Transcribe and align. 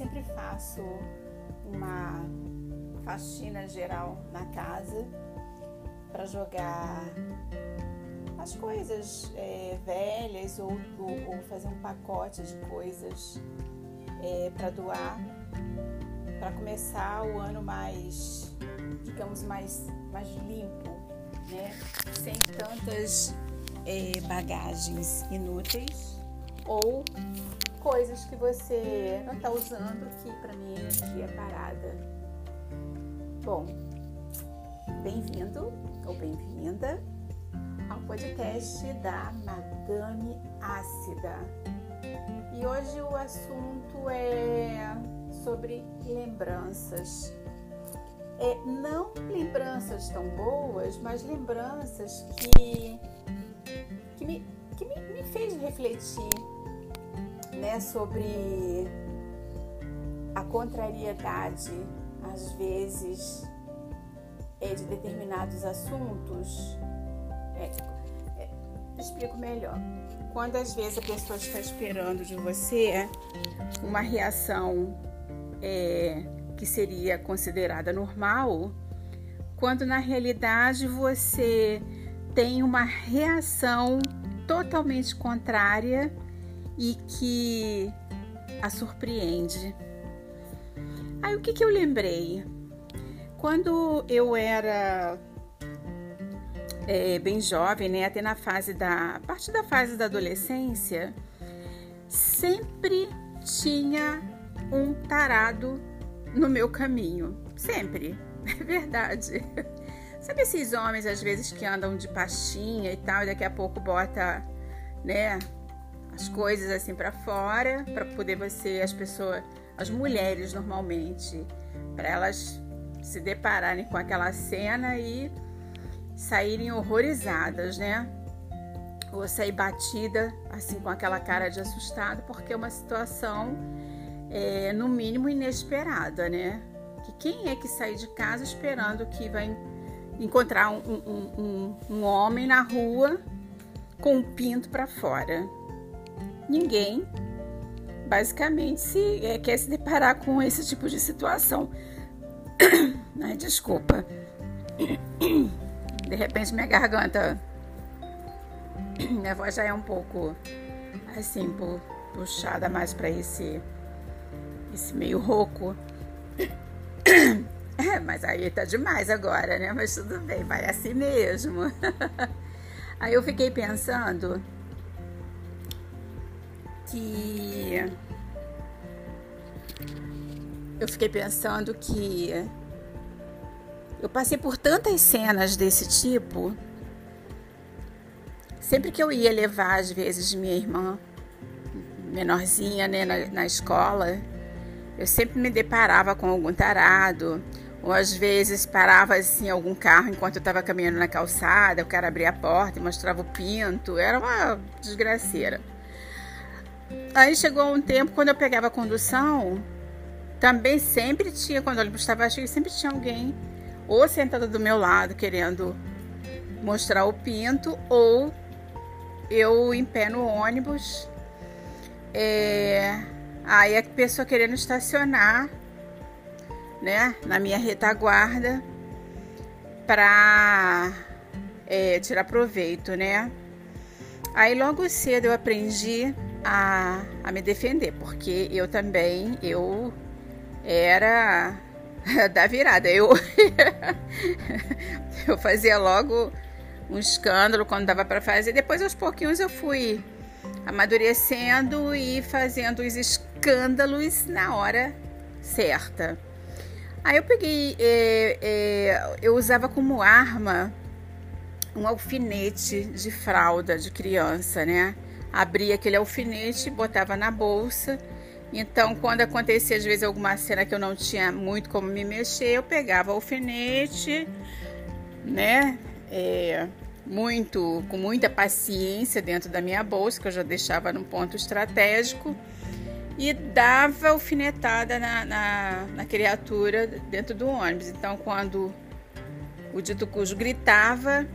sempre 0.00 0.22
faço 0.34 0.80
uma 1.66 2.24
faxina 3.04 3.68
geral 3.68 4.16
na 4.32 4.46
casa 4.46 5.06
para 6.10 6.24
jogar 6.24 7.04
as 8.38 8.56
coisas 8.56 9.30
é, 9.36 9.78
velhas 9.84 10.58
ou, 10.58 10.72
ou, 10.98 11.42
fazer 11.42 11.68
um 11.68 11.78
pacote 11.82 12.42
de 12.42 12.56
coisas 12.70 13.42
é, 14.22 14.50
para 14.56 14.70
doar 14.70 15.18
para 16.38 16.50
começar 16.52 17.22
o 17.26 17.38
ano 17.38 17.62
mais, 17.62 18.56
digamos, 19.04 19.42
mais, 19.42 19.86
mais 20.10 20.26
limpo, 20.48 20.88
né? 21.50 21.78
Sem 22.14 22.32
tantas 22.56 23.34
é, 23.84 24.18
bagagens 24.22 25.26
inúteis 25.30 26.18
ou 26.64 27.04
coisas 27.80 28.24
que 28.26 28.36
você 28.36 29.22
não 29.24 29.32
está 29.32 29.50
usando 29.50 30.06
que 30.22 30.30
para 30.40 30.54
mim 30.54 30.74
é 30.74 30.80
energia 30.80 31.28
parada. 31.34 31.96
Bom, 33.42 33.66
bem-vindo 35.02 35.72
ou 36.06 36.14
bem-vinda 36.14 37.02
ao 37.88 37.98
podcast 38.00 38.84
da 39.02 39.32
Madame 39.44 40.36
Ácida. 40.60 41.36
E 42.52 42.66
hoje 42.66 43.00
o 43.00 43.16
assunto 43.16 44.10
é 44.10 44.94
sobre 45.42 45.82
lembranças. 46.04 47.32
É, 48.38 48.56
não 48.66 49.10
lembranças 49.30 50.10
tão 50.10 50.28
boas, 50.36 50.98
mas 50.98 51.22
lembranças 51.22 52.26
que, 52.36 53.00
que, 54.18 54.26
me, 54.26 54.46
que 54.76 54.84
me, 54.84 54.96
me 55.14 55.22
fez 55.24 55.56
refletir 55.56 56.28
né, 57.60 57.78
sobre 57.78 58.88
a 60.34 60.42
contrariedade, 60.44 61.70
às 62.32 62.52
vezes, 62.52 63.44
é, 64.60 64.74
de 64.74 64.84
determinados 64.84 65.64
assuntos. 65.64 66.78
É, 67.56 67.70
é, 68.42 68.48
explico 68.98 69.36
melhor. 69.36 69.78
Quando 70.32 70.56
às 70.56 70.74
vezes 70.74 70.98
a 70.98 71.02
pessoa 71.02 71.36
está 71.36 71.58
esperando 71.58 72.24
de 72.24 72.36
você 72.36 73.08
uma 73.82 74.00
reação 74.00 74.96
é, 75.60 76.22
que 76.56 76.64
seria 76.64 77.18
considerada 77.18 77.92
normal, 77.92 78.70
quando 79.56 79.84
na 79.84 79.98
realidade 79.98 80.86
você 80.86 81.82
tem 82.34 82.62
uma 82.62 82.84
reação 82.84 83.98
totalmente 84.46 85.14
contrária 85.14 86.12
e 86.80 86.94
que 87.06 87.92
a 88.62 88.70
surpreende. 88.70 89.76
Aí 91.22 91.36
o 91.36 91.40
que, 91.40 91.52
que 91.52 91.62
eu 91.62 91.68
lembrei? 91.68 92.42
Quando 93.36 94.02
eu 94.08 94.34
era 94.34 95.18
é, 96.88 97.18
bem 97.18 97.38
jovem, 97.38 97.90
né, 97.90 98.06
até 98.06 98.22
na 98.22 98.34
fase 98.34 98.72
da 98.72 99.16
a 99.16 99.20
parte 99.20 99.52
da 99.52 99.62
fase 99.62 99.98
da 99.98 100.06
adolescência, 100.06 101.14
sempre 102.08 103.10
tinha 103.44 104.22
um 104.72 104.94
tarado 105.06 105.78
no 106.34 106.48
meu 106.48 106.70
caminho, 106.70 107.44
sempre, 107.56 108.18
é 108.58 108.64
verdade. 108.64 109.44
Sabe 110.22 110.42
esses 110.42 110.72
homens 110.72 111.04
às 111.04 111.22
vezes 111.22 111.52
que 111.52 111.66
andam 111.66 111.94
de 111.94 112.08
pastinha 112.08 112.90
e 112.90 112.96
tal, 112.96 113.22
e 113.22 113.26
daqui 113.26 113.44
a 113.44 113.50
pouco 113.50 113.80
bota, 113.80 114.42
né, 115.04 115.38
as 116.14 116.28
coisas 116.28 116.70
assim 116.70 116.94
para 116.94 117.12
fora, 117.12 117.84
para 117.92 118.04
poder 118.04 118.36
você, 118.36 118.80
as 118.82 118.92
pessoas, 118.92 119.42
as 119.76 119.88
mulheres 119.90 120.52
normalmente, 120.52 121.46
para 121.96 122.08
elas 122.08 122.60
se 123.02 123.20
depararem 123.20 123.84
com 123.86 123.96
aquela 123.96 124.32
cena 124.32 124.98
e 124.98 125.30
saírem 126.16 126.70
horrorizadas, 126.70 127.78
né? 127.78 128.08
Ou 129.12 129.26
sair 129.26 129.52
batida 129.52 130.32
assim 130.50 130.78
com 130.80 130.88
aquela 130.88 131.18
cara 131.18 131.48
de 131.48 131.60
assustado, 131.60 132.22
porque 132.22 132.52
é 132.52 132.56
uma 132.56 132.70
situação 132.70 133.56
é, 134.30 134.72
no 134.72 134.88
mínimo 134.88 135.28
inesperada, 135.28 136.28
né? 136.28 136.62
Que 137.04 137.12
quem 137.12 137.48
é 137.48 137.56
que 137.56 137.66
sai 137.66 137.94
de 137.94 138.06
casa 138.08 138.44
esperando 138.44 139.06
que 139.06 139.28
vai 139.28 139.56
encontrar 140.18 140.70
um, 140.70 140.78
um, 140.78 141.32
um, 141.38 141.76
um 141.88 142.02
homem 142.04 142.46
na 142.46 142.62
rua 142.62 143.18
com 144.00 144.16
um 144.16 144.22
pinto 144.22 144.68
para 144.68 144.86
fora? 144.86 145.48
Ninguém 146.50 147.06
basicamente 148.08 148.80
se 148.80 149.24
é, 149.24 149.38
quer 149.38 149.56
se 149.56 149.70
deparar 149.70 150.16
com 150.16 150.42
esse 150.42 150.66
tipo 150.66 150.88
de 150.88 150.98
situação. 150.98 151.70
Ai, 153.22 153.36
desculpa. 153.36 154.04
De 156.08 156.16
repente 156.16 156.52
minha 156.52 156.66
garganta, 156.66 157.38
minha 158.98 159.34
voz 159.34 159.54
já 159.54 159.62
é 159.62 159.72
um 159.72 159.80
pouco 159.80 160.34
assim 161.16 161.54
puxada 162.12 162.68
mais 162.68 162.92
para 162.92 163.08
esse 163.08 163.62
esse 164.74 164.92
meio 164.94 165.18
rouco. 165.18 165.76
É, 167.78 167.98
mas 168.00 168.24
aí 168.24 168.50
tá 168.50 168.64
demais 168.64 169.08
agora, 169.08 169.58
né? 169.58 169.72
Mas 169.72 169.94
tudo 169.94 170.20
bem, 170.20 170.44
vai 170.44 170.64
assim 170.68 170.94
mesmo. 170.94 171.62
Aí 173.00 173.14
eu 173.14 173.22
fiquei 173.22 173.50
pensando 173.50 174.42
que 176.90 177.84
eu 180.80 180.88
fiquei 180.88 181.08
pensando 181.08 181.74
que 181.74 182.32
eu 184.02 184.08
passei 184.08 184.38
por 184.38 184.56
tantas 184.56 185.00
cenas 185.00 185.56
desse 185.56 185.88
tipo. 185.88 186.56
Sempre 188.60 188.90
que 188.90 189.02
eu 189.02 189.12
ia 189.12 189.32
levar, 189.32 189.78
às 189.78 189.90
vezes, 189.90 190.34
minha 190.34 190.56
irmã 190.56 190.98
menorzinha 192.12 192.88
né, 192.88 193.04
na, 193.04 193.26
na 193.26 193.46
escola, 193.46 194.18
eu 194.98 195.06
sempre 195.06 195.38
me 195.38 195.50
deparava 195.50 196.14
com 196.14 196.28
algum 196.28 196.52
tarado, 196.52 197.42
ou 197.82 197.92
às 197.92 198.12
vezes 198.12 198.66
parava 198.66 199.14
assim 199.14 199.48
algum 199.48 199.74
carro 199.74 200.08
enquanto 200.08 200.36
eu 200.36 200.40
estava 200.40 200.62
caminhando 200.62 200.98
na 200.98 201.08
calçada, 201.08 201.82
o 201.82 201.86
cara 201.86 202.08
abria 202.08 202.30
a 202.30 202.32
porta 202.32 202.78
e 202.78 202.82
mostrava 202.82 203.20
o 203.20 203.24
pinto, 203.24 203.96
era 203.96 204.18
uma 204.18 204.58
desgraceira. 204.80 205.60
Aí 207.14 207.34
chegou 207.34 207.74
um 207.74 207.80
tempo, 207.80 208.12
quando 208.12 208.28
eu 208.28 208.34
pegava 208.34 208.68
a 208.68 208.70
condução, 208.70 209.62
também 210.38 210.78
sempre 210.78 211.32
tinha, 211.32 211.60
quando 211.60 211.78
o 211.78 211.80
ônibus 211.80 212.02
estava 212.02 212.28
cheio, 212.30 212.46
sempre 212.46 212.70
tinha 212.70 212.92
alguém 212.92 213.34
ou 213.88 214.08
sentado 214.08 214.46
do 214.46 214.60
meu 214.60 214.78
lado 214.78 215.16
querendo 215.16 215.74
mostrar 216.62 217.04
o 217.06 217.12
pinto, 217.12 217.76
ou 217.88 218.32
eu 219.28 219.74
em 219.74 219.84
pé 219.84 220.08
no 220.08 220.24
ônibus. 220.24 221.08
É, 222.14 223.02
aí 223.44 223.76
a 223.76 223.82
pessoa 223.82 224.24
querendo 224.24 224.54
estacionar, 224.54 225.48
né, 226.80 227.16
na 227.26 227.40
minha 227.40 227.58
retaguarda 227.58 228.62
para 229.86 230.92
é, 231.66 231.98
tirar 231.98 232.24
proveito, 232.24 232.94
né? 232.94 233.30
Aí 234.34 234.54
logo 234.54 234.88
cedo 234.88 235.26
eu 235.26 235.32
aprendi 235.32 236.14
a, 236.44 237.02
a 237.22 237.32
me 237.32 237.42
defender, 237.42 237.92
porque 237.92 238.48
eu 238.50 238.68
também, 238.68 239.38
eu 239.42 239.92
era 240.64 241.54
da 242.32 242.46
virada. 242.46 242.88
Eu, 242.88 243.10
eu 245.26 245.38
fazia 245.38 245.78
logo 245.78 246.32
um 246.88 246.98
escândalo 246.98 247.64
quando 247.64 247.86
dava 247.86 248.04
para 248.04 248.20
fazer. 248.20 248.52
Depois, 248.52 248.82
aos 248.82 248.94
pouquinhos, 248.94 249.40
eu 249.40 249.48
fui 249.48 250.02
amadurecendo 250.66 251.94
e 251.94 252.22
fazendo 252.22 252.80
os 252.80 252.96
escândalos 252.96 254.26
na 254.26 254.54
hora 254.54 254.94
certa. 255.40 256.18
Aí 257.02 257.16
eu 257.16 257.22
peguei, 257.22 257.76
é, 257.78 258.38
é, 258.42 259.16
eu 259.22 259.34
usava 259.34 259.68
como 259.68 260.02
arma 260.02 260.72
um 261.74 261.86
alfinete 261.86 262.84
de 262.84 263.10
fralda 263.10 263.78
de 263.78 263.90
criança, 263.90 264.66
né? 264.66 264.94
Abria 265.32 265.74
aquele 265.74 265.96
alfinete, 265.96 266.70
botava 266.70 267.16
na 267.16 267.30
bolsa. 267.30 267.98
Então, 268.52 268.94
quando 268.96 269.20
acontecia 269.20 269.76
às 269.76 269.84
vezes 269.84 270.02
alguma 270.02 270.36
cena 270.36 270.64
que 270.64 270.74
eu 270.74 270.78
não 270.78 270.96
tinha 270.96 271.30
muito 271.30 271.70
como 271.70 271.86
me 271.88 272.04
mexer, 272.04 272.56
eu 272.56 272.62
pegava 272.62 273.12
o 273.12 273.14
alfinete, 273.14 274.26
né? 275.24 275.78
É, 276.10 276.66
muito, 277.06 277.84
com 277.88 277.96
muita 277.96 278.28
paciência 278.28 279.22
dentro 279.22 279.48
da 279.48 279.60
minha 279.60 279.82
bolsa, 279.84 280.20
que 280.20 280.26
eu 280.26 280.32
já 280.32 280.42
deixava 280.42 280.92
num 280.92 281.04
ponto 281.04 281.36
estratégico, 281.36 282.34
e 283.16 283.32
dava 283.32 284.08
alfinetada 284.08 284.98
na, 284.98 285.24
na, 285.24 285.86
na 285.94 286.04
criatura 286.04 286.86
dentro 286.86 287.34
do 287.34 287.46
ônibus. 287.46 287.88
Então, 287.88 288.16
quando 288.16 288.72
o 289.72 289.80
dito 289.80 290.06
cujo 290.06 290.34
gritava, 290.34 291.26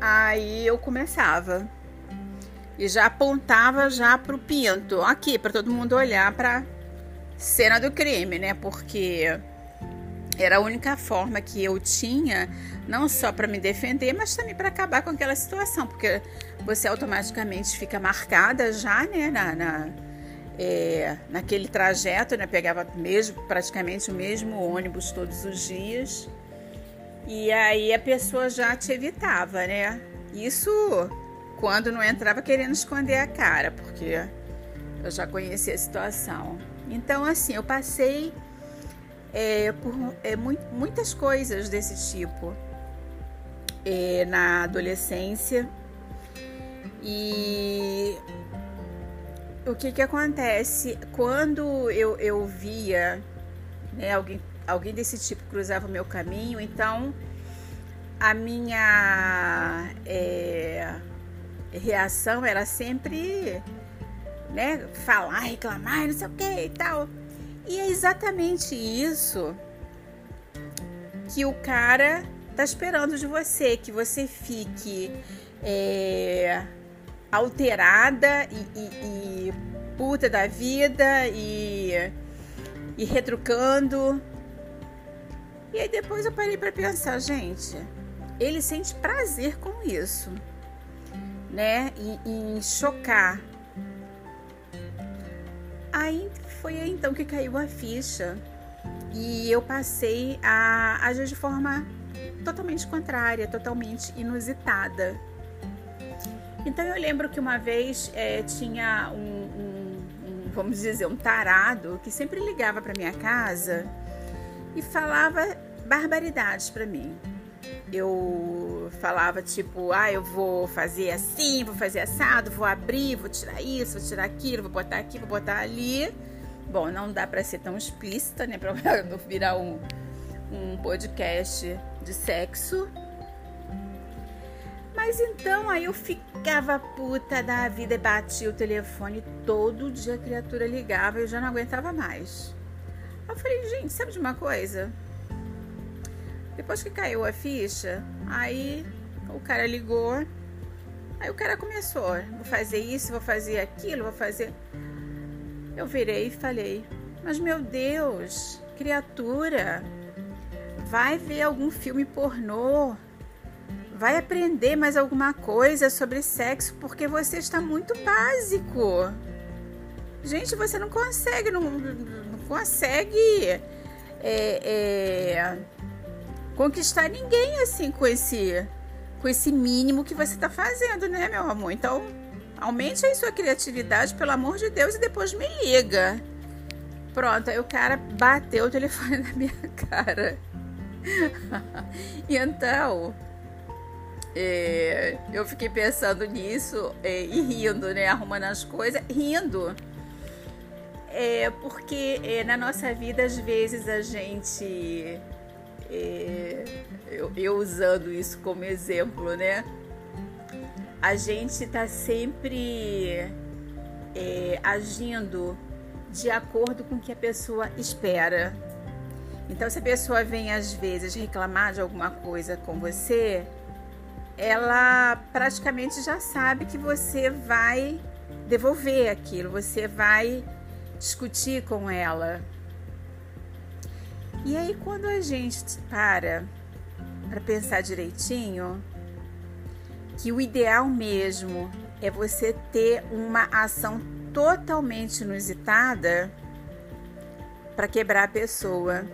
aí 0.00 0.66
eu 0.66 0.78
começava 0.78 1.68
e 2.78 2.88
já 2.88 3.06
apontava 3.06 3.88
já 3.88 4.18
para 4.18 4.34
o 4.34 4.38
pinto, 4.38 5.00
aqui, 5.02 5.38
para 5.38 5.52
todo 5.52 5.70
mundo 5.70 5.94
olhar 5.94 6.32
para 6.32 6.64
cena 7.36 7.78
do 7.78 7.90
crime, 7.90 8.38
né? 8.38 8.54
Porque 8.54 9.38
era 10.38 10.56
a 10.56 10.60
única 10.60 10.96
forma 10.96 11.40
que 11.40 11.62
eu 11.62 11.78
tinha, 11.78 12.48
não 12.88 13.08
só 13.08 13.32
para 13.32 13.46
me 13.46 13.60
defender, 13.60 14.12
mas 14.12 14.34
também 14.34 14.54
para 14.54 14.68
acabar 14.68 15.02
com 15.02 15.10
aquela 15.10 15.34
situação, 15.36 15.86
porque 15.86 16.20
você 16.64 16.88
automaticamente 16.88 17.78
fica 17.78 18.00
marcada 18.00 18.72
já, 18.72 19.06
né, 19.06 19.30
na, 19.30 19.54
na 19.54 19.88
é, 20.58 21.16
naquele 21.30 21.68
trajeto, 21.68 22.36
né, 22.36 22.46
pegava 22.46 22.86
mesmo, 22.94 23.42
praticamente 23.46 24.10
o 24.10 24.14
mesmo 24.14 24.56
ônibus 24.60 25.10
todos 25.12 25.44
os 25.44 25.66
dias, 25.66 26.28
e 27.26 27.50
aí 27.50 27.92
a 27.92 27.98
pessoa 27.98 28.50
já 28.50 28.76
te 28.76 28.92
evitava, 28.92 29.66
né? 29.66 30.00
Isso 30.32 30.70
quando 31.64 31.90
não 31.90 32.02
entrava 32.02 32.42
querendo 32.42 32.72
esconder 32.72 33.16
a 33.16 33.26
cara, 33.26 33.70
porque 33.70 34.28
eu 35.02 35.10
já 35.10 35.26
conhecia 35.26 35.72
a 35.72 35.78
situação. 35.78 36.58
Então, 36.90 37.24
assim, 37.24 37.54
eu 37.54 37.62
passei 37.62 38.34
é, 39.32 39.72
por 39.72 39.94
é, 40.22 40.36
muitas 40.36 41.14
coisas 41.14 41.70
desse 41.70 42.12
tipo 42.12 42.54
é, 43.82 44.26
na 44.26 44.64
adolescência. 44.64 45.66
E 47.02 48.14
o 49.66 49.74
que 49.74 49.90
que 49.90 50.02
acontece 50.02 50.98
quando 51.12 51.90
eu, 51.90 52.18
eu 52.18 52.44
via 52.44 53.22
né, 53.94 54.12
alguém, 54.12 54.38
alguém 54.66 54.92
desse 54.92 55.16
tipo 55.16 55.42
cruzava 55.44 55.86
o 55.86 55.90
meu 55.90 56.04
caminho, 56.04 56.60
então 56.60 57.14
a 58.20 58.34
minha 58.34 59.90
é, 60.04 60.94
reação 61.78 62.44
era 62.44 62.64
sempre 62.64 63.62
né, 64.50 64.86
falar, 65.04 65.40
reclamar, 65.40 66.06
não 66.06 66.14
sei 66.14 66.26
o 66.26 66.30
que 66.30 66.64
e 66.66 66.68
tal. 66.70 67.08
E 67.66 67.80
é 67.80 67.88
exatamente 67.88 68.74
isso 68.74 69.54
que 71.34 71.44
o 71.44 71.52
cara 71.54 72.24
tá 72.54 72.62
esperando 72.62 73.18
de 73.18 73.26
você, 73.26 73.76
que 73.76 73.90
você 73.90 74.26
fique 74.26 75.10
é, 75.62 76.62
alterada 77.32 78.44
e, 78.44 78.78
e, 78.78 79.48
e, 79.48 79.54
puta 79.96 80.28
da 80.28 80.46
vida 80.46 81.26
e, 81.28 82.12
e 82.96 83.04
retrucando. 83.04 84.22
E 85.72 85.80
aí 85.80 85.88
depois 85.88 86.24
eu 86.24 86.32
parei 86.32 86.56
para 86.56 86.70
pensar, 86.70 87.18
gente, 87.18 87.76
ele 88.38 88.60
sente 88.62 88.94
prazer 88.94 89.58
com 89.58 89.82
isso, 89.82 90.30
né? 91.54 91.92
Em, 91.96 92.56
em 92.56 92.62
chocar. 92.62 93.40
Aí 95.92 96.28
foi 96.60 96.80
aí 96.80 96.90
então 96.90 97.14
que 97.14 97.24
caiu 97.24 97.56
a 97.56 97.66
ficha 97.68 98.36
e 99.14 99.50
eu 99.50 99.62
passei 99.62 100.38
a 100.42 100.98
agir 101.06 101.26
de 101.26 101.36
forma 101.36 101.86
totalmente 102.44 102.86
contrária, 102.86 103.46
totalmente 103.46 104.12
inusitada. 104.16 105.16
Então 106.66 106.84
eu 106.84 107.00
lembro 107.00 107.28
que 107.28 107.38
uma 107.38 107.58
vez 107.58 108.10
é, 108.14 108.42
tinha 108.42 109.10
um, 109.14 109.18
um, 109.18 110.02
um, 110.26 110.50
vamos 110.52 110.80
dizer, 110.80 111.06
um 111.06 111.16
tarado 111.16 112.00
que 112.02 112.10
sempre 112.10 112.40
ligava 112.40 112.82
para 112.82 112.92
minha 112.96 113.12
casa 113.12 113.86
e 114.74 114.82
falava 114.82 115.56
barbaridades 115.86 116.70
para 116.70 116.84
mim. 116.84 117.16
Eu 117.94 118.90
falava 119.00 119.40
tipo, 119.40 119.92
ah, 119.92 120.10
eu 120.10 120.20
vou 120.20 120.66
fazer 120.66 121.12
assim, 121.12 121.62
vou 121.62 121.74
fazer 121.76 122.00
assado, 122.00 122.50
vou 122.50 122.66
abrir, 122.66 123.14
vou 123.14 123.28
tirar 123.28 123.62
isso, 123.62 124.00
vou 124.00 124.08
tirar 124.08 124.24
aquilo, 124.24 124.64
vou 124.64 124.72
botar 124.72 124.98
aqui, 124.98 125.16
vou 125.16 125.28
botar 125.28 125.58
ali. 125.58 126.12
Bom, 126.66 126.90
não 126.90 127.12
dá 127.12 127.24
para 127.24 127.44
ser 127.44 127.60
tão 127.60 127.76
explícita, 127.76 128.48
né? 128.48 128.58
Para 128.58 128.74
não 129.04 129.16
virar 129.16 129.56
um, 129.56 129.78
um 130.50 130.76
podcast 130.78 131.78
de 132.02 132.12
sexo. 132.12 132.88
Mas 134.94 135.20
então 135.20 135.70
aí 135.70 135.84
eu 135.84 135.92
ficava 135.92 136.78
puta 136.78 137.44
da 137.44 137.68
vida 137.68 137.94
e 137.94 137.98
batia 137.98 138.50
o 138.50 138.52
telefone 138.52 139.22
todo 139.46 139.90
dia 139.90 140.14
a 140.14 140.18
criatura 140.18 140.66
ligava 140.66 141.18
e 141.18 141.22
eu 141.22 141.26
já 141.28 141.40
não 141.40 141.48
aguentava 141.48 141.92
mais. 141.92 142.54
Eu 143.28 143.36
falei, 143.36 143.68
gente, 143.68 143.92
sabe 143.92 144.12
de 144.12 144.18
uma 144.18 144.34
coisa? 144.34 144.92
Depois 146.56 146.82
que 146.82 146.90
caiu 146.90 147.24
a 147.24 147.32
ficha, 147.32 148.02
aí 148.28 148.86
o 149.28 149.40
cara 149.40 149.66
ligou, 149.66 150.24
aí 151.18 151.30
o 151.30 151.34
cara 151.34 151.56
começou, 151.56 152.14
vou 152.32 152.44
fazer 152.44 152.78
isso, 152.78 153.10
vou 153.10 153.20
fazer 153.20 153.60
aquilo, 153.60 154.04
vou 154.04 154.12
fazer. 154.12 154.52
Eu 155.76 155.86
virei 155.86 156.28
e 156.28 156.30
falei: 156.30 156.84
Mas 157.24 157.38
meu 157.38 157.60
Deus, 157.60 158.60
criatura, 158.78 159.82
vai 160.86 161.18
ver 161.18 161.42
algum 161.42 161.70
filme 161.70 162.04
pornô, 162.04 162.94
vai 163.96 164.16
aprender 164.16 164.76
mais 164.76 164.96
alguma 164.96 165.34
coisa 165.34 165.90
sobre 165.90 166.22
sexo, 166.22 166.74
porque 166.80 167.08
você 167.08 167.38
está 167.38 167.60
muito 167.60 167.94
básico. 168.04 169.12
Gente, 170.22 170.54
você 170.54 170.78
não 170.78 170.88
consegue, 170.88 171.50
não, 171.50 171.60
não 171.60 172.38
consegue 172.48 173.18
é, 173.48 173.60
é, 174.22 175.58
conquistar 176.56 177.08
ninguém 177.08 177.62
assim 177.62 177.90
com 177.90 178.06
esse, 178.06 178.66
com 179.20 179.28
esse 179.28 179.50
mínimo 179.52 180.04
que 180.04 180.14
você 180.14 180.34
está 180.34 180.50
fazendo, 180.50 181.08
né, 181.08 181.28
meu 181.28 181.50
amor? 181.50 181.70
Então 181.70 182.02
Aumente 182.64 183.04
aí 183.04 183.14
sua 183.14 183.32
criatividade, 183.32 184.14
pelo 184.14 184.30
amor 184.30 184.56
de 184.56 184.70
Deus, 184.70 184.94
e 184.94 184.98
depois 184.98 185.34
me 185.34 185.46
liga. 185.62 186.20
Pronto, 187.12 187.50
aí 187.50 187.58
o 187.58 187.64
cara 187.64 187.96
bateu 187.96 188.66
o 188.66 188.70
telefone 188.70 189.18
na 189.22 189.32
minha 189.34 189.52
cara. 189.90 190.38
e 192.28 192.36
então, 192.36 193.14
é, 194.34 195.18
eu 195.32 195.44
fiquei 195.44 195.68
pensando 195.68 196.24
nisso 196.24 196.94
é, 197.02 197.24
e 197.24 197.40
rindo, 197.42 197.92
né? 197.92 198.06
Arrumando 198.06 198.44
as 198.44 198.64
coisas, 198.64 199.02
rindo. 199.10 199.74
É, 201.10 201.50
porque 201.60 202.20
é, 202.24 202.44
na 202.44 202.56
nossa 202.56 202.92
vida, 202.94 203.24
às 203.24 203.36
vezes, 203.36 203.88
a 203.88 204.00
gente. 204.00 205.20
É, 205.94 206.64
eu, 207.10 207.30
eu 207.36 207.56
usando 207.56 208.12
isso 208.12 208.38
como 208.38 208.64
exemplo, 208.64 209.36
né? 209.36 209.64
a 211.04 211.16
gente 211.16 211.62
está 211.62 211.86
sempre 211.86 213.30
é, 214.14 214.58
agindo 214.62 215.54
de 216.10 216.30
acordo 216.30 216.82
com 216.82 216.94
o 216.94 216.98
que 216.98 217.12
a 217.12 217.16
pessoa 217.16 217.70
espera. 217.76 218.56
Então, 219.50 219.68
se 219.68 219.78
a 219.78 219.82
pessoa 219.82 220.24
vem 220.24 220.50
às 220.50 220.72
vezes 220.72 221.14
reclamar 221.14 221.74
de 221.74 221.82
alguma 221.82 222.10
coisa 222.10 222.56
com 222.56 222.80
você, 222.80 223.46
ela 224.38 225.16
praticamente 225.30 226.00
já 226.00 226.18
sabe 226.20 226.64
que 226.64 226.78
você 226.78 227.28
vai 227.28 228.00
devolver 228.48 229.10
aquilo, 229.10 229.50
você 229.50 229.86
vai 229.86 230.42
discutir 230.98 231.64
com 231.64 231.90
ela. 231.90 232.40
E 234.44 234.56
aí, 234.56 234.76
quando 234.84 235.06
a 235.06 235.20
gente 235.20 235.64
para 235.88 236.44
para 237.28 237.40
pensar 237.40 237.80
direitinho, 237.80 238.82
que 240.18 240.30
o 240.30 240.40
ideal 240.40 240.86
mesmo 240.86 241.70
é 242.00 242.10
você 242.10 242.54
ter 242.70 243.02
uma 243.10 243.48
ação 243.50 244.00
totalmente 244.32 245.22
inusitada 245.22 246.30
para 247.74 247.88
quebrar 247.88 248.24
a 248.24 248.28
pessoa. 248.28 249.04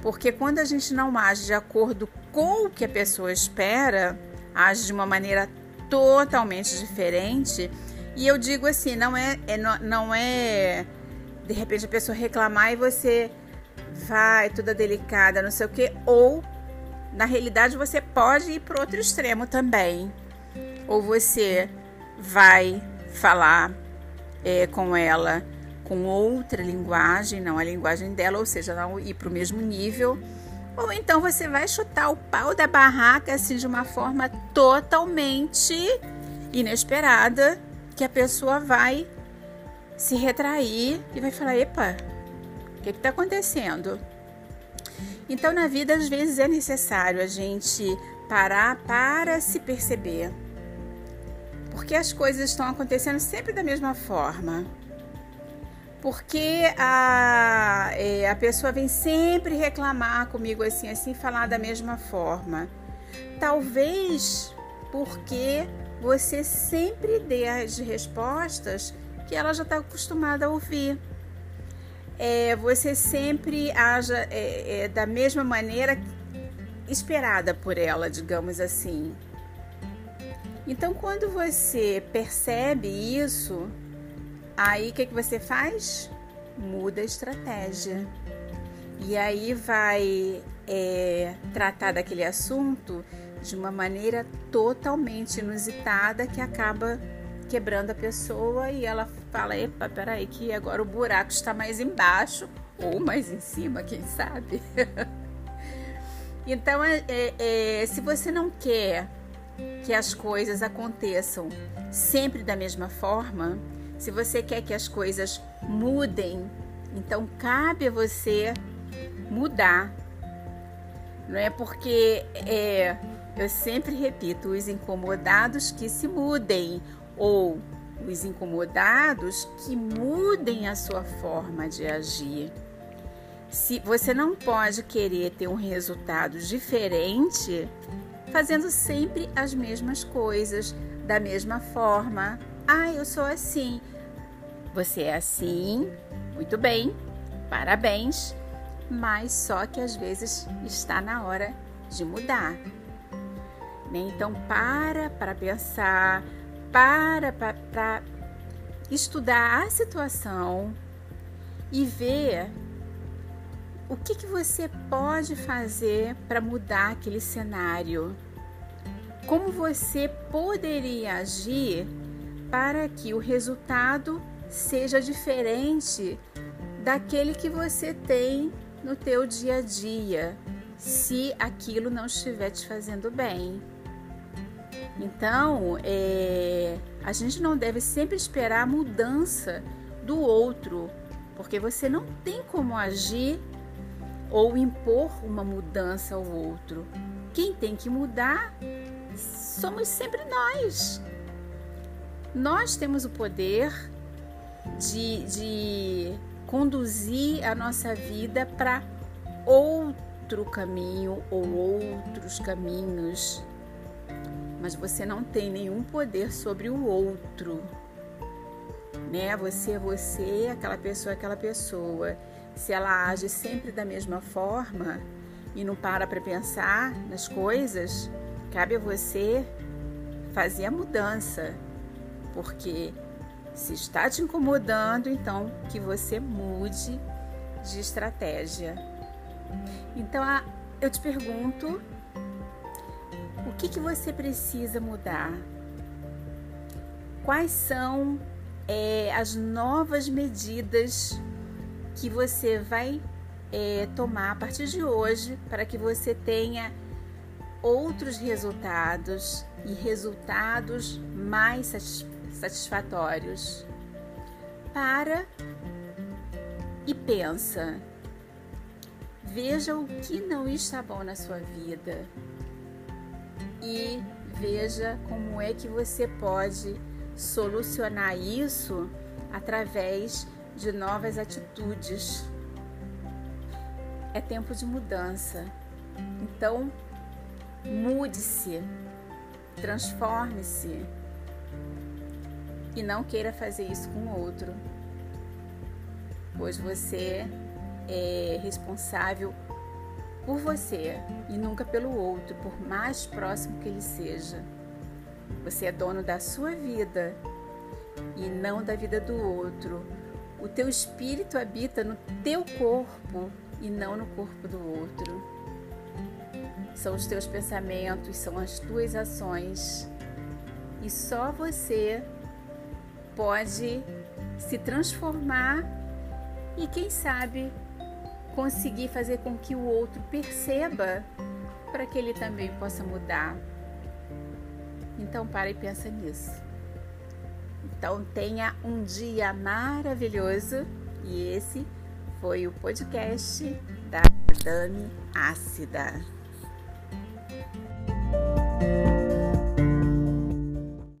Porque 0.00 0.30
quando 0.30 0.58
a 0.58 0.64
gente 0.64 0.92
não 0.92 1.16
age 1.16 1.46
de 1.46 1.54
acordo 1.54 2.08
com 2.30 2.66
o 2.66 2.70
que 2.70 2.84
a 2.84 2.88
pessoa 2.88 3.32
espera, 3.32 4.18
age 4.54 4.86
de 4.86 4.92
uma 4.92 5.06
maneira 5.06 5.48
totalmente 5.88 6.78
diferente. 6.78 7.70
E 8.14 8.26
eu 8.26 8.36
digo 8.36 8.66
assim, 8.66 8.96
não 8.96 9.16
é, 9.16 9.38
é 9.46 9.56
não 9.56 10.14
é 10.14 10.84
de 11.46 11.54
repente 11.54 11.84
a 11.84 11.88
pessoa 11.88 12.16
reclamar 12.16 12.72
e 12.72 12.76
você 12.76 13.30
vai 13.94 14.50
toda 14.50 14.74
delicada, 14.74 15.42
não 15.42 15.50
sei 15.50 15.66
o 15.66 15.68
que, 15.68 15.92
ou 16.06 16.42
na 17.12 17.24
realidade 17.24 17.76
você 17.76 18.00
pode 18.00 18.52
ir 18.52 18.60
para 18.60 18.80
outro 18.80 18.98
extremo 18.98 19.46
também. 19.46 20.12
Ou 20.88 21.02
você 21.02 21.68
vai 22.18 22.82
falar 23.12 23.72
é, 24.44 24.66
com 24.66 24.96
ela 24.96 25.42
com 25.84 26.04
outra 26.04 26.62
linguagem, 26.62 27.38
não 27.38 27.58
a 27.58 27.64
linguagem 27.64 28.14
dela, 28.14 28.38
ou 28.38 28.46
seja, 28.46 28.74
não 28.74 28.98
ir 28.98 29.12
para 29.12 29.28
o 29.28 29.30
mesmo 29.30 29.60
nível. 29.60 30.18
Ou 30.74 30.90
então 30.90 31.20
você 31.20 31.46
vai 31.46 31.68
chutar 31.68 32.08
o 32.08 32.16
pau 32.16 32.54
da 32.54 32.66
barraca 32.66 33.34
assim 33.34 33.56
de 33.56 33.66
uma 33.66 33.84
forma 33.84 34.30
totalmente 34.54 35.74
inesperada, 36.50 37.58
que 37.94 38.04
a 38.04 38.08
pessoa 38.08 38.58
vai 38.58 39.06
se 39.96 40.16
retrair 40.16 40.98
e 41.14 41.20
vai 41.20 41.30
falar: 41.30 41.56
epa, 41.56 41.94
o 42.82 42.84
que 42.84 42.90
está 42.90 43.10
acontecendo? 43.10 44.00
Então, 45.28 45.52
na 45.52 45.68
vida, 45.68 45.94
às 45.94 46.08
vezes 46.08 46.40
é 46.40 46.48
necessário 46.48 47.22
a 47.22 47.26
gente 47.28 47.84
parar 48.28 48.76
para 48.84 49.40
se 49.40 49.60
perceber. 49.60 50.32
Porque 51.70 51.94
as 51.94 52.12
coisas 52.12 52.50
estão 52.50 52.66
acontecendo 52.66 53.20
sempre 53.20 53.52
da 53.52 53.62
mesma 53.62 53.94
forma. 53.94 54.66
Porque 56.00 56.62
a, 56.76 57.92
é, 57.92 58.28
a 58.28 58.34
pessoa 58.34 58.72
vem 58.72 58.88
sempre 58.88 59.54
reclamar 59.54 60.26
comigo 60.26 60.64
assim, 60.64 60.88
assim, 60.88 61.14
falar 61.14 61.46
da 61.46 61.58
mesma 61.58 61.96
forma. 61.96 62.68
Talvez 63.38 64.52
porque 64.90 65.68
você 66.00 66.42
sempre 66.42 67.20
dê 67.20 67.46
as 67.46 67.78
respostas 67.78 68.92
que 69.28 69.36
ela 69.36 69.54
já 69.54 69.62
está 69.62 69.76
acostumada 69.76 70.46
a 70.46 70.48
ouvir. 70.48 70.98
É, 72.18 72.54
você 72.56 72.94
sempre 72.94 73.70
haja 73.72 74.28
é, 74.30 74.84
é, 74.84 74.88
da 74.88 75.06
mesma 75.06 75.42
maneira 75.42 75.98
esperada 76.88 77.54
por 77.54 77.78
ela, 77.78 78.10
digamos 78.10 78.60
assim. 78.60 79.14
Então, 80.66 80.94
quando 80.94 81.28
você 81.30 82.02
percebe 82.12 82.88
isso, 82.88 83.68
aí 84.56 84.90
o 84.90 84.92
que, 84.92 85.06
que 85.06 85.14
você 85.14 85.40
faz? 85.40 86.10
Muda 86.56 87.00
a 87.00 87.04
estratégia. 87.04 88.06
E 89.00 89.16
aí 89.16 89.52
vai 89.54 90.42
é, 90.68 91.34
tratar 91.52 91.92
daquele 91.92 92.22
assunto 92.22 93.04
de 93.42 93.56
uma 93.56 93.72
maneira 93.72 94.24
totalmente 94.52 95.38
inusitada 95.40 96.26
que 96.26 96.40
acaba 96.40 97.00
quebrando 97.52 97.90
a 97.90 97.94
pessoa 97.94 98.70
e 98.70 98.86
ela 98.86 99.06
fala: 99.30 99.54
Epa, 99.54 99.86
peraí, 99.86 100.26
que 100.26 100.50
agora 100.54 100.80
o 100.80 100.86
buraco 100.86 101.30
está 101.30 101.52
mais 101.52 101.80
embaixo 101.80 102.48
ou 102.78 102.98
mais 102.98 103.30
em 103.30 103.40
cima, 103.40 103.82
quem 103.82 104.02
sabe? 104.06 104.62
então, 106.46 106.82
é, 106.82 107.04
é, 107.06 107.82
é, 107.82 107.86
se 107.86 108.00
você 108.00 108.32
não 108.32 108.48
quer 108.48 109.06
que 109.84 109.92
as 109.92 110.14
coisas 110.14 110.62
aconteçam 110.62 111.50
sempre 111.90 112.42
da 112.42 112.56
mesma 112.56 112.88
forma, 112.88 113.58
se 113.98 114.10
você 114.10 114.42
quer 114.42 114.62
que 114.62 114.72
as 114.72 114.88
coisas 114.88 115.38
mudem, 115.60 116.50
então 116.96 117.28
cabe 117.38 117.88
a 117.88 117.90
você 117.90 118.54
mudar. 119.30 119.92
Não 121.28 121.38
é 121.38 121.50
porque 121.50 122.24
é, 122.46 122.96
eu 123.36 123.48
sempre 123.50 123.94
repito, 123.94 124.48
os 124.48 124.68
incomodados 124.68 125.70
que 125.70 125.90
se 125.90 126.08
mudem 126.08 126.80
ou 127.16 127.58
os 128.08 128.24
incomodados 128.24 129.48
que 129.64 129.76
mudem 129.76 130.68
a 130.68 130.74
sua 130.74 131.04
forma 131.04 131.68
de 131.68 131.86
agir. 131.86 132.52
Se 133.48 133.78
você 133.80 134.12
não 134.14 134.34
pode 134.34 134.82
querer 134.82 135.30
ter 135.30 135.46
um 135.46 135.54
resultado 135.54 136.38
diferente 136.38 137.68
fazendo 138.32 138.70
sempre 138.70 139.28
as 139.36 139.54
mesmas 139.54 140.02
coisas 140.02 140.74
da 141.06 141.20
mesma 141.20 141.60
forma. 141.60 142.38
Ah, 142.66 142.90
eu 142.90 143.04
sou 143.04 143.24
assim. 143.24 143.80
Você 144.74 145.02
é 145.02 145.16
assim, 145.16 145.92
muito 146.34 146.56
bem, 146.56 146.96
parabéns, 147.50 148.34
mas 148.90 149.30
só 149.30 149.66
que 149.66 149.78
às 149.78 149.94
vezes 149.96 150.48
está 150.64 150.98
na 150.98 151.24
hora 151.24 151.54
de 151.90 152.04
mudar. 152.06 152.52
Né? 153.90 153.98
Então, 154.14 154.32
para 154.48 155.10
para 155.10 155.34
pensar, 155.34 156.22
para 156.72 157.32
para 157.32 158.02
estudar 158.90 159.64
a 159.64 159.70
situação 159.70 160.74
e 161.70 161.84
ver 161.84 162.50
o 163.88 163.96
que, 163.96 164.14
que 164.14 164.26
você 164.26 164.70
pode 164.88 165.36
fazer 165.36 166.14
para 166.26 166.40
mudar 166.40 166.92
aquele 166.92 167.20
cenário. 167.20 168.16
Como 169.26 169.52
você 169.52 170.08
poderia 170.30 171.16
agir 171.16 171.86
para 172.50 172.88
que 172.88 173.12
o 173.12 173.18
resultado 173.18 174.20
seja 174.48 175.00
diferente 175.00 176.18
daquele 176.82 177.34
que 177.34 177.48
você 177.48 177.94
tem 177.94 178.52
no 178.82 178.96
teu 178.96 179.26
dia 179.26 179.56
a 179.56 179.60
dia, 179.60 180.36
se 180.76 181.34
aquilo 181.38 181.90
não 181.90 182.06
estiver 182.06 182.50
te 182.50 182.66
fazendo 182.66 183.10
bem. 183.10 183.62
Então, 184.98 185.78
é, 185.82 186.78
a 187.04 187.12
gente 187.12 187.40
não 187.42 187.56
deve 187.56 187.80
sempre 187.80 188.16
esperar 188.16 188.62
a 188.62 188.66
mudança 188.66 189.62
do 190.04 190.18
outro, 190.18 190.90
porque 191.36 191.58
você 191.58 191.88
não 191.88 192.04
tem 192.24 192.42
como 192.44 192.76
agir 192.76 193.40
ou 194.30 194.56
impor 194.56 195.10
uma 195.24 195.44
mudança 195.44 196.14
ao 196.14 196.24
outro. 196.24 196.86
Quem 197.32 197.54
tem 197.54 197.76
que 197.76 197.88
mudar 197.88 198.54
somos 199.16 199.88
sempre 199.88 200.24
nós. 200.24 201.00
Nós 202.34 202.76
temos 202.76 203.04
o 203.04 203.10
poder 203.10 203.72
de, 204.78 205.24
de 205.24 206.18
conduzir 206.46 207.44
a 207.46 207.54
nossa 207.54 207.94
vida 207.94 208.46
para 208.46 208.82
outro 209.46 210.44
caminho 210.46 211.22
ou 211.30 211.46
outros 211.54 212.38
caminhos 212.38 213.42
mas 214.62 214.76
você 214.76 215.04
não 215.04 215.24
tem 215.24 215.50
nenhum 215.50 215.82
poder 215.82 216.32
sobre 216.32 216.70
o 216.70 216.86
outro. 216.86 217.60
Né? 219.10 219.36
Você 219.36 219.72
é 219.72 219.78
você, 219.78 220.48
aquela 220.52 220.78
pessoa 220.78 221.12
é 221.12 221.16
aquela 221.16 221.36
pessoa. 221.36 222.16
Se 222.54 222.72
ela 222.72 223.08
age 223.08 223.28
sempre 223.28 223.72
da 223.72 223.84
mesma 223.84 224.20
forma 224.20 225.00
e 225.56 225.64
não 225.64 225.74
para 225.74 226.06
para 226.06 226.20
pensar 226.20 226.96
nas 227.08 227.26
coisas, 227.26 228.08
cabe 228.52 228.76
a 228.76 228.78
você 228.78 229.44
fazer 230.32 230.66
a 230.66 230.70
mudança. 230.70 231.54
Porque 232.32 232.94
se 233.52 233.74
está 233.74 234.08
te 234.08 234.22
incomodando, 234.22 235.08
então 235.08 235.50
que 235.70 235.80
você 235.80 236.20
mude 236.20 237.00
de 237.64 237.80
estratégia. 237.80 238.76
Então, 239.96 240.22
eu 240.80 240.88
te 240.88 241.00
pergunto 241.00 241.82
o 243.46 243.52
que, 243.52 243.68
que 243.68 243.80
você 243.80 244.12
precisa 244.12 244.80
mudar? 244.80 245.32
Quais 247.24 247.50
são 247.50 248.20
é, 248.68 249.14
as 249.14 249.34
novas 249.34 250.08
medidas 250.08 251.20
que 251.96 252.08
você 252.08 252.58
vai 252.58 253.00
é, 253.52 253.88
tomar 253.94 254.32
a 254.32 254.36
partir 254.36 254.66
de 254.66 254.82
hoje 254.82 255.38
para 255.48 255.64
que 255.64 255.76
você 255.76 256.14
tenha 256.14 256.72
outros 257.62 258.16
resultados 258.16 259.44
e 259.64 259.72
resultados 259.72 260.98
mais 261.14 261.74
satisfatórios? 262.32 263.66
Para 264.72 265.26
e 266.86 266.94
pensa. 266.94 267.80
Veja 269.24 269.76
o 269.76 269.86
que 269.86 270.20
não 270.20 270.48
está 270.48 270.82
bom 270.82 271.02
na 271.04 271.14
sua 271.14 271.38
vida 271.38 272.06
e 273.62 274.02
veja 274.34 274.98
como 275.08 275.40
é 275.40 275.54
que 275.54 275.68
você 275.68 276.08
pode 276.08 276.74
solucionar 277.16 278.18
isso 278.18 278.90
através 279.32 280.26
de 280.56 280.72
novas 280.72 281.16
atitudes. 281.16 282.24
É 284.12 284.20
tempo 284.20 284.54
de 284.54 284.66
mudança. 284.66 285.46
Então, 286.22 286.70
mude-se, 287.64 288.60
transforme-se 289.56 290.84
e 292.74 292.82
não 292.82 293.04
queira 293.04 293.32
fazer 293.32 293.64
isso 293.64 293.88
com 293.90 294.08
outro, 294.08 294.52
pois 296.36 296.56
você 296.56 297.26
é 297.88 298.40
responsável 298.42 299.34
por 300.24 300.38
você 300.38 301.00
e 301.28 301.32
nunca 301.32 301.64
pelo 301.64 301.94
outro, 301.96 302.34
por 302.36 302.60
mais 302.60 303.06
próximo 303.06 303.58
que 303.60 303.68
ele 303.68 303.82
seja. 303.82 304.42
Você 305.44 305.66
é 305.66 305.72
dono 305.72 306.02
da 306.02 306.20
sua 306.20 306.52
vida 306.52 307.14
e 308.16 308.28
não 308.28 308.62
da 308.62 308.74
vida 308.76 309.00
do 309.00 309.14
outro. 309.14 309.84
O 310.40 310.48
teu 310.48 310.68
espírito 310.68 311.38
habita 311.38 311.82
no 311.84 311.96
teu 312.22 312.44
corpo 312.58 313.30
e 313.60 313.70
não 313.70 313.96
no 313.96 314.06
corpo 314.06 314.48
do 314.48 314.58
outro. 314.58 315.22
São 316.74 316.94
os 316.94 317.06
teus 317.06 317.26
pensamentos, 317.26 318.16
são 318.16 318.38
as 318.38 318.58
tuas 318.58 318.94
ações. 318.94 319.88
E 320.82 320.90
só 320.90 321.30
você 321.30 322.02
pode 323.14 323.82
se 324.38 324.58
transformar 324.58 325.64
e, 326.56 326.66
quem 326.66 326.90
sabe, 326.90 327.52
conseguir 328.34 328.88
fazer 328.88 329.18
com 329.18 329.36
que 329.36 329.54
o 329.54 329.64
outro 329.64 330.00
perceba 330.10 331.04
para 331.70 331.86
que 331.86 331.98
ele 331.98 332.14
também 332.14 332.52
possa 332.58 332.82
mudar. 332.82 333.36
Então 334.98 335.26
para 335.26 335.50
e 335.50 335.54
pensa 335.54 335.88
nisso. 335.88 336.30
Então 337.64 338.04
tenha 338.14 338.54
um 338.64 338.82
dia 338.82 339.32
maravilhoso 339.32 340.66
e 341.04 341.28
esse 341.28 341.66
foi 342.20 342.46
o 342.46 342.52
podcast 342.52 343.44
da 343.90 344.02
Dami 344.44 344.90
Ácida. 345.14 346.21